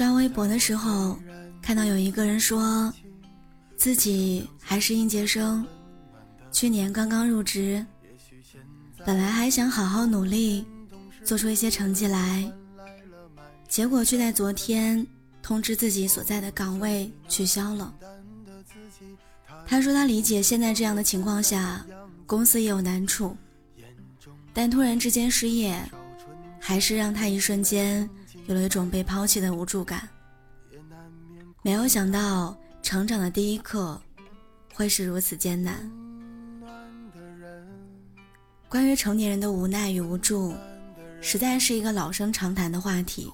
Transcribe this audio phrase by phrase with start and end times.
[0.00, 1.18] 刷微博的时候，
[1.60, 2.90] 看到有一个人说，
[3.76, 5.62] 自己还是应届生，
[6.50, 7.84] 去年刚刚入职，
[9.04, 10.64] 本来还想好好努力，
[11.22, 12.50] 做出一些成绩来，
[13.68, 15.06] 结果却在昨天
[15.42, 17.94] 通知自己所在的岗位取消了。
[19.66, 21.84] 他说他理解现在这样的情况下，
[22.24, 23.36] 公司也有难处，
[24.54, 25.78] 但突然之间失业，
[26.58, 28.08] 还是让他一瞬间。
[28.50, 30.08] 有了一种被抛弃的无助感，
[31.62, 34.00] 没有想到成长的第一课
[34.74, 35.88] 会是如此艰难。
[38.68, 40.52] 关于成年人的无奈与无助，
[41.20, 43.32] 实在是一个老生常谈的话题。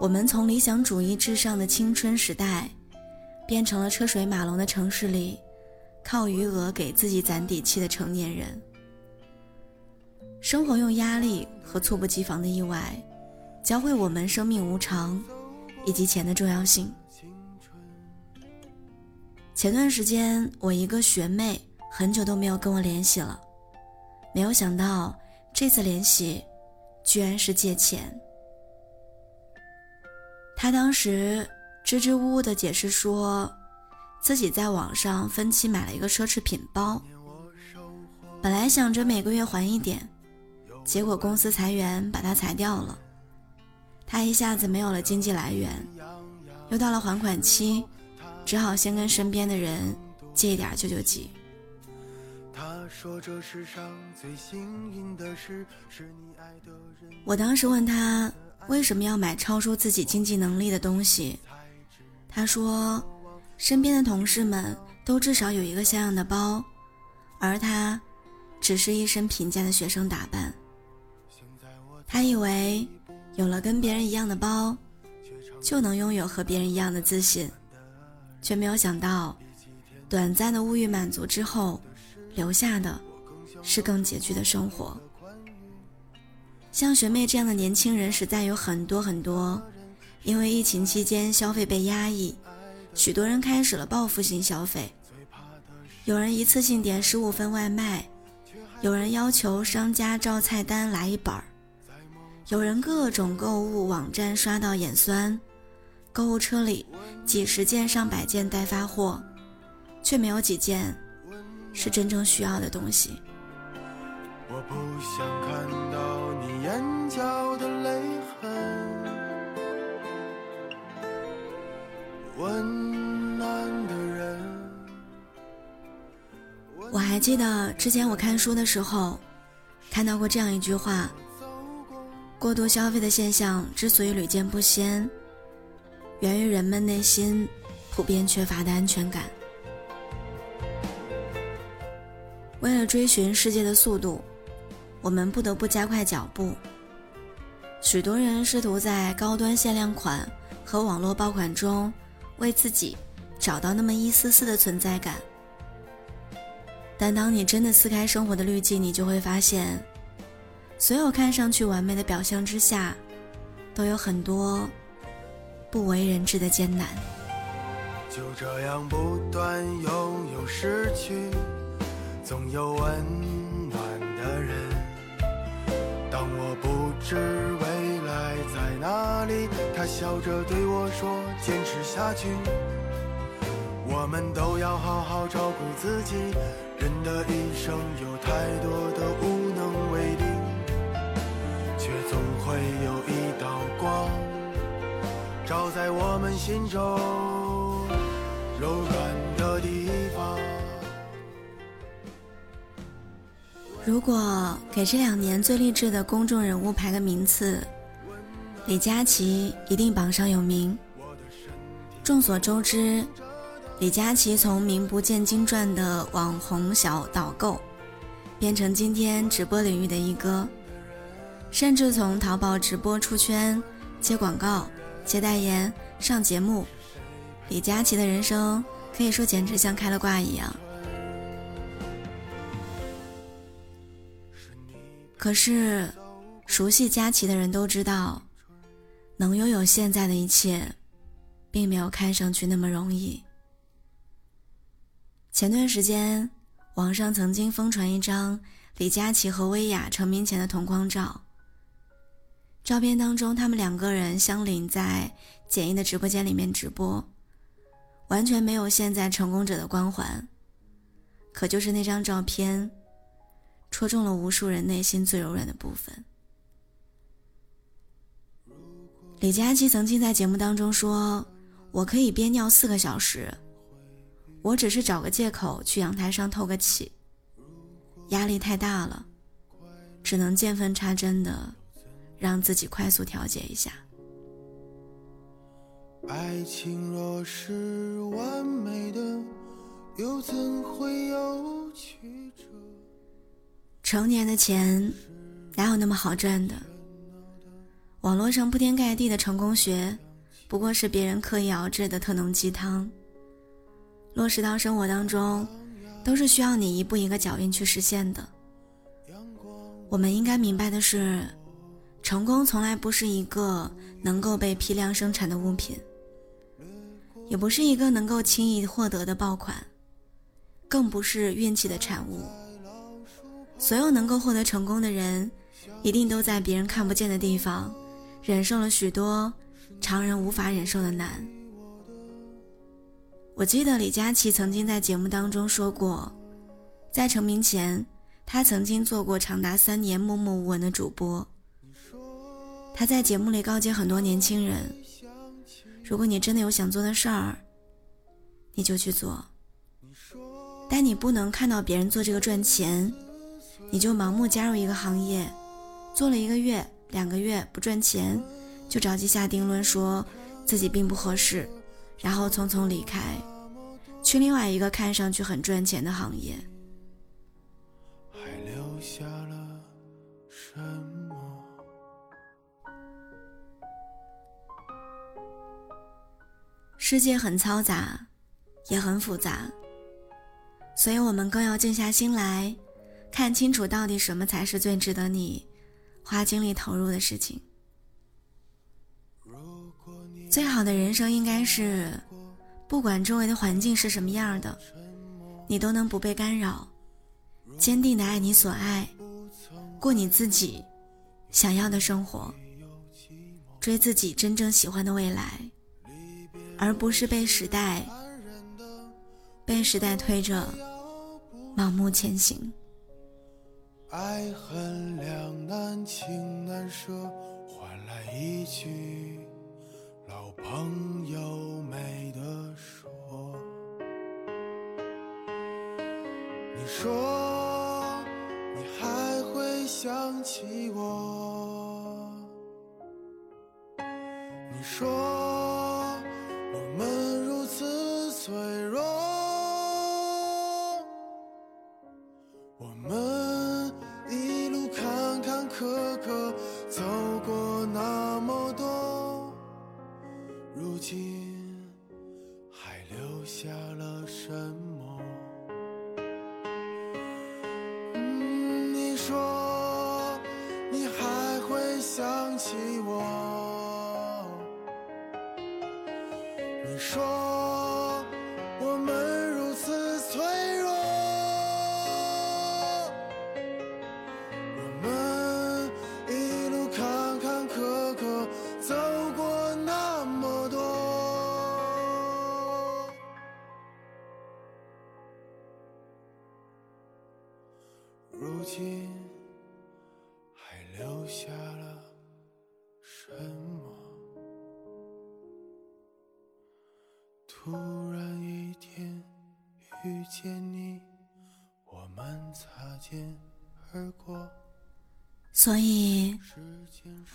[0.00, 2.68] 我们从理想主义至上的青春时代，
[3.46, 5.38] 变成了车水马龙的城市里
[6.02, 8.60] 靠余额给自己攒底气的成年人。
[10.40, 13.00] 生活用压力和猝不及防的意外。
[13.62, 15.22] 教会我们生命无常，
[15.86, 16.92] 以及钱的重要性。
[19.54, 23.38] 前段时间，我一个学妹很久都没有跟我联系了，
[24.34, 25.14] 没有想到
[25.52, 26.42] 这次联系，
[27.04, 28.10] 居然是借钱。
[30.56, 31.46] 她当时
[31.84, 33.50] 支支吾吾的解释说，
[34.22, 37.00] 自己在网上分期买了一个奢侈品包，
[38.42, 40.08] 本来想着每个月还一点，
[40.84, 42.98] 结果公司裁员把她裁掉了。
[44.12, 45.70] 他一下子没有了经济来源，
[46.70, 47.84] 又到了还款期，
[48.44, 49.94] 只好先跟身边的人
[50.34, 51.30] 借一点救救急。
[57.24, 58.32] 我当时问他
[58.66, 61.38] 为什么要买超出自己经济能力的东西，
[62.28, 63.00] 他说，
[63.58, 66.62] 身边的同事们都至少有一个像样的包，
[67.38, 68.00] 而他，
[68.60, 70.52] 只是一身平价的学生打扮。
[72.08, 72.84] 他以为。
[73.40, 74.76] 有了跟别人一样的包，
[75.62, 77.50] 就能拥有和别人一样的自信，
[78.42, 79.34] 却没有想到，
[80.10, 81.80] 短暂的物欲满足之后，
[82.34, 83.00] 留下的
[83.62, 84.94] 是更拮据的生活。
[86.70, 89.62] 像学妹这样的年轻人实在有很多很多，
[90.22, 92.34] 因为疫情期间消费被压抑，
[92.92, 94.92] 许多人开始了报复性消费，
[96.04, 98.06] 有人一次性点十五份外卖，
[98.82, 101.44] 有人要求商家照菜单来一本儿。
[102.50, 105.38] 有人各种购物网站刷到眼酸，
[106.12, 106.84] 购物车里
[107.24, 109.22] 几十件上百件待发货，
[110.02, 110.92] 却没有几件
[111.72, 113.22] 是真正需要的东西。
[114.48, 118.02] 我不想看到你眼角的泪
[118.40, 118.50] 痕。
[122.36, 124.40] 温暖的人。
[126.90, 129.20] 我还记得之前我看书的时候，
[129.88, 131.08] 看到过这样一句话。
[132.40, 135.08] 过度消费的现象之所以屡见不鲜，
[136.20, 137.46] 源于人们内心
[137.90, 139.24] 普遍缺乏的安全感。
[142.60, 144.22] 为了追寻世界的速度，
[145.02, 146.54] 我们不得不加快脚步。
[147.82, 150.26] 许多人试图在高端限量款
[150.64, 151.92] 和网络爆款中，
[152.38, 152.96] 为自己
[153.38, 155.16] 找到那么一丝丝的存在感。
[156.96, 159.78] 但当你真的撕开生活的滤镜，你就会发现。
[160.80, 162.96] 所有看上去完美的表象之下，
[163.74, 164.66] 都有很多
[165.70, 166.86] 不为人知的艰难。
[168.08, 171.30] 就这样不断拥有失去，
[172.24, 172.80] 总有温
[173.68, 174.56] 暖的人。
[176.10, 182.28] 当我不知未来在哪里，他笑着对我说：“坚持下去。”
[183.86, 186.14] 我们都要好好照顾自己。
[186.78, 190.29] 人的一生有太多的无能为力。
[192.50, 194.10] 会有一道光
[195.46, 196.80] 照在我们心中
[198.60, 199.86] 柔软的地
[200.16, 200.36] 方。
[203.84, 207.64] 如果给这两年最励志的公众人物排个名次，
[208.66, 210.76] 李佳琦一定榜上有名。
[212.02, 213.04] 众所周知，
[213.78, 217.60] 李佳琦从名不见经传的网红小导购，
[218.40, 220.48] 变成今天直播领域的一哥。
[221.50, 223.62] 甚至从淘宝直播出圈、
[224.00, 224.68] 接广告、
[225.04, 226.66] 接代言、上节目，
[227.48, 228.64] 李佳琦的人生
[228.96, 230.54] 可以说简直像开了挂一样。
[235.18, 235.92] 可是，
[236.46, 238.22] 熟悉佳琪的人都知道，
[239.18, 240.66] 能拥有现在的一切，
[241.50, 243.22] 并没有看上去那么容易。
[245.30, 246.30] 前段时间，
[246.76, 248.40] 网上曾经疯传一张
[248.78, 251.20] 李佳琦和薇娅成名前的同框照。
[252.70, 255.12] 照片当中，他们两个人相邻在
[255.48, 257.04] 简易的直播间里面直播，
[258.06, 260.28] 完全没有现在成功者的光环。
[261.32, 262.70] 可就是那张照片。
[263.72, 266.04] 戳中了无数人内心最柔软的部分。
[269.18, 271.26] 李佳琦曾经在节目当中说
[271.72, 273.36] ：“我可以憋尿四个小时，
[274.42, 276.92] 我只是找个借口去阳台上透个气。
[278.10, 279.04] 压力太大了，
[280.04, 281.52] 只能见缝插针的
[282.20, 283.72] 让自己快速调节一下。”
[286.08, 289.18] 爱情若是完美的，
[289.96, 292.44] 又怎会有曲折？
[293.82, 294.92] 成年的钱，
[295.56, 296.54] 哪有那么好赚的？
[298.00, 299.96] 网络上铺天盖地的成功学，
[300.48, 302.90] 不过是别人刻意熬制的特浓鸡汤。
[304.14, 305.46] 落实到生活当中，
[306.02, 308.26] 都是需要你一步一个脚印去实现的。
[309.90, 311.22] 我们应该明白的是，
[312.02, 313.70] 成功从来不是一个
[314.02, 315.78] 能够被批量生产的物品，
[317.28, 319.56] 也不是一个能够轻易获得的爆款，
[320.68, 322.22] 更不是运气的产物。
[323.58, 325.30] 所有能够获得成功的人，
[325.82, 327.72] 一定都在别人看不见的地方，
[328.22, 329.32] 忍受了许多
[329.80, 331.24] 常人无法忍受的难。
[333.36, 336.10] 我记得李佳琦曾经在节目当中说过，
[336.90, 337.84] 在成名前，
[338.24, 341.26] 他曾经做过长达三年默默无闻的主播。
[342.80, 344.74] 他在节目里告诫很多年轻人：
[345.84, 347.36] 如果你真的有想做的事儿，
[348.54, 349.22] 你就去做，
[350.66, 352.90] 但你不能看到别人做这个赚钱。
[353.70, 355.30] 你就盲目加入一个行业，
[355.94, 358.18] 做了一个月、两个月不赚钱，
[358.66, 360.02] 就着急下定论，说
[360.46, 361.46] 自己并不合适，
[361.98, 363.14] 然后匆匆离开，
[364.02, 366.34] 去另外一个看上去很赚钱的行业。
[376.90, 378.04] 世界很嘈杂，
[378.68, 379.48] 也很复杂，
[380.76, 382.52] 所以我们更要静下心来。
[383.12, 385.48] 看清楚，到底什么才是最值得你
[386.04, 387.40] 花精力投入的事情？
[390.28, 391.92] 最好的人生应该是，
[392.66, 394.58] 不管周围的环境是什么样的，
[395.46, 396.66] 你都能不被干扰，
[397.56, 398.84] 坚定的爱你所爱，
[399.78, 400.60] 过你自己
[401.30, 402.34] 想要的生活，
[403.60, 405.40] 追自己真正喜欢的未来，
[406.62, 407.82] 而不是被时代
[409.46, 410.46] 被时代推着
[411.56, 412.52] 盲目前行。
[413.88, 416.92] 爱恨两难，情难舍，
[417.48, 419.18] 换来一句
[420.06, 422.90] 老朋友没得说。
[426.54, 428.04] 你说
[428.54, 432.12] 你还会想起我？
[433.78, 435.39] 你说。
[438.30, 438.89] 脆弱。
[497.42, 499.02] 突然一天
[499.82, 500.78] 遇见你，
[501.64, 503.18] 我们擦肩
[503.72, 504.30] 而过。
[505.32, 506.20] 所以，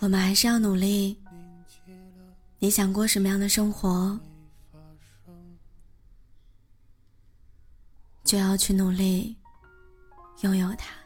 [0.00, 1.22] 我们还是要努力。
[2.58, 4.18] 你想过什么样的生活，
[8.24, 9.36] 就要去努力
[10.40, 11.05] 拥有它。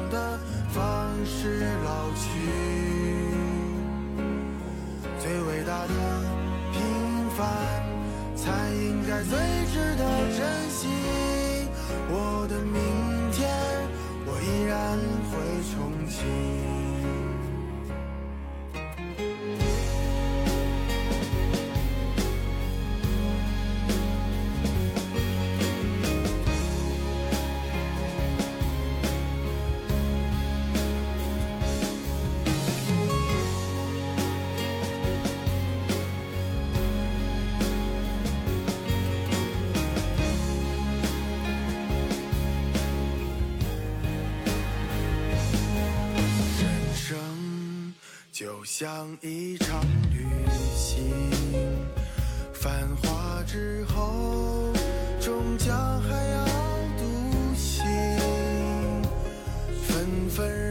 [1.41, 2.21] 是老去？
[5.17, 5.93] 最伟大的
[6.71, 6.79] 平
[7.35, 7.41] 凡，
[8.35, 9.39] 才应该最
[9.73, 10.03] 值得
[10.37, 10.87] 珍惜。
[12.11, 12.40] 我
[48.61, 50.23] 就像一场旅
[50.75, 51.11] 行，
[52.53, 54.71] 繁华之后
[55.19, 56.45] 终将还要
[56.95, 57.83] 独行，
[59.83, 60.70] 纷纷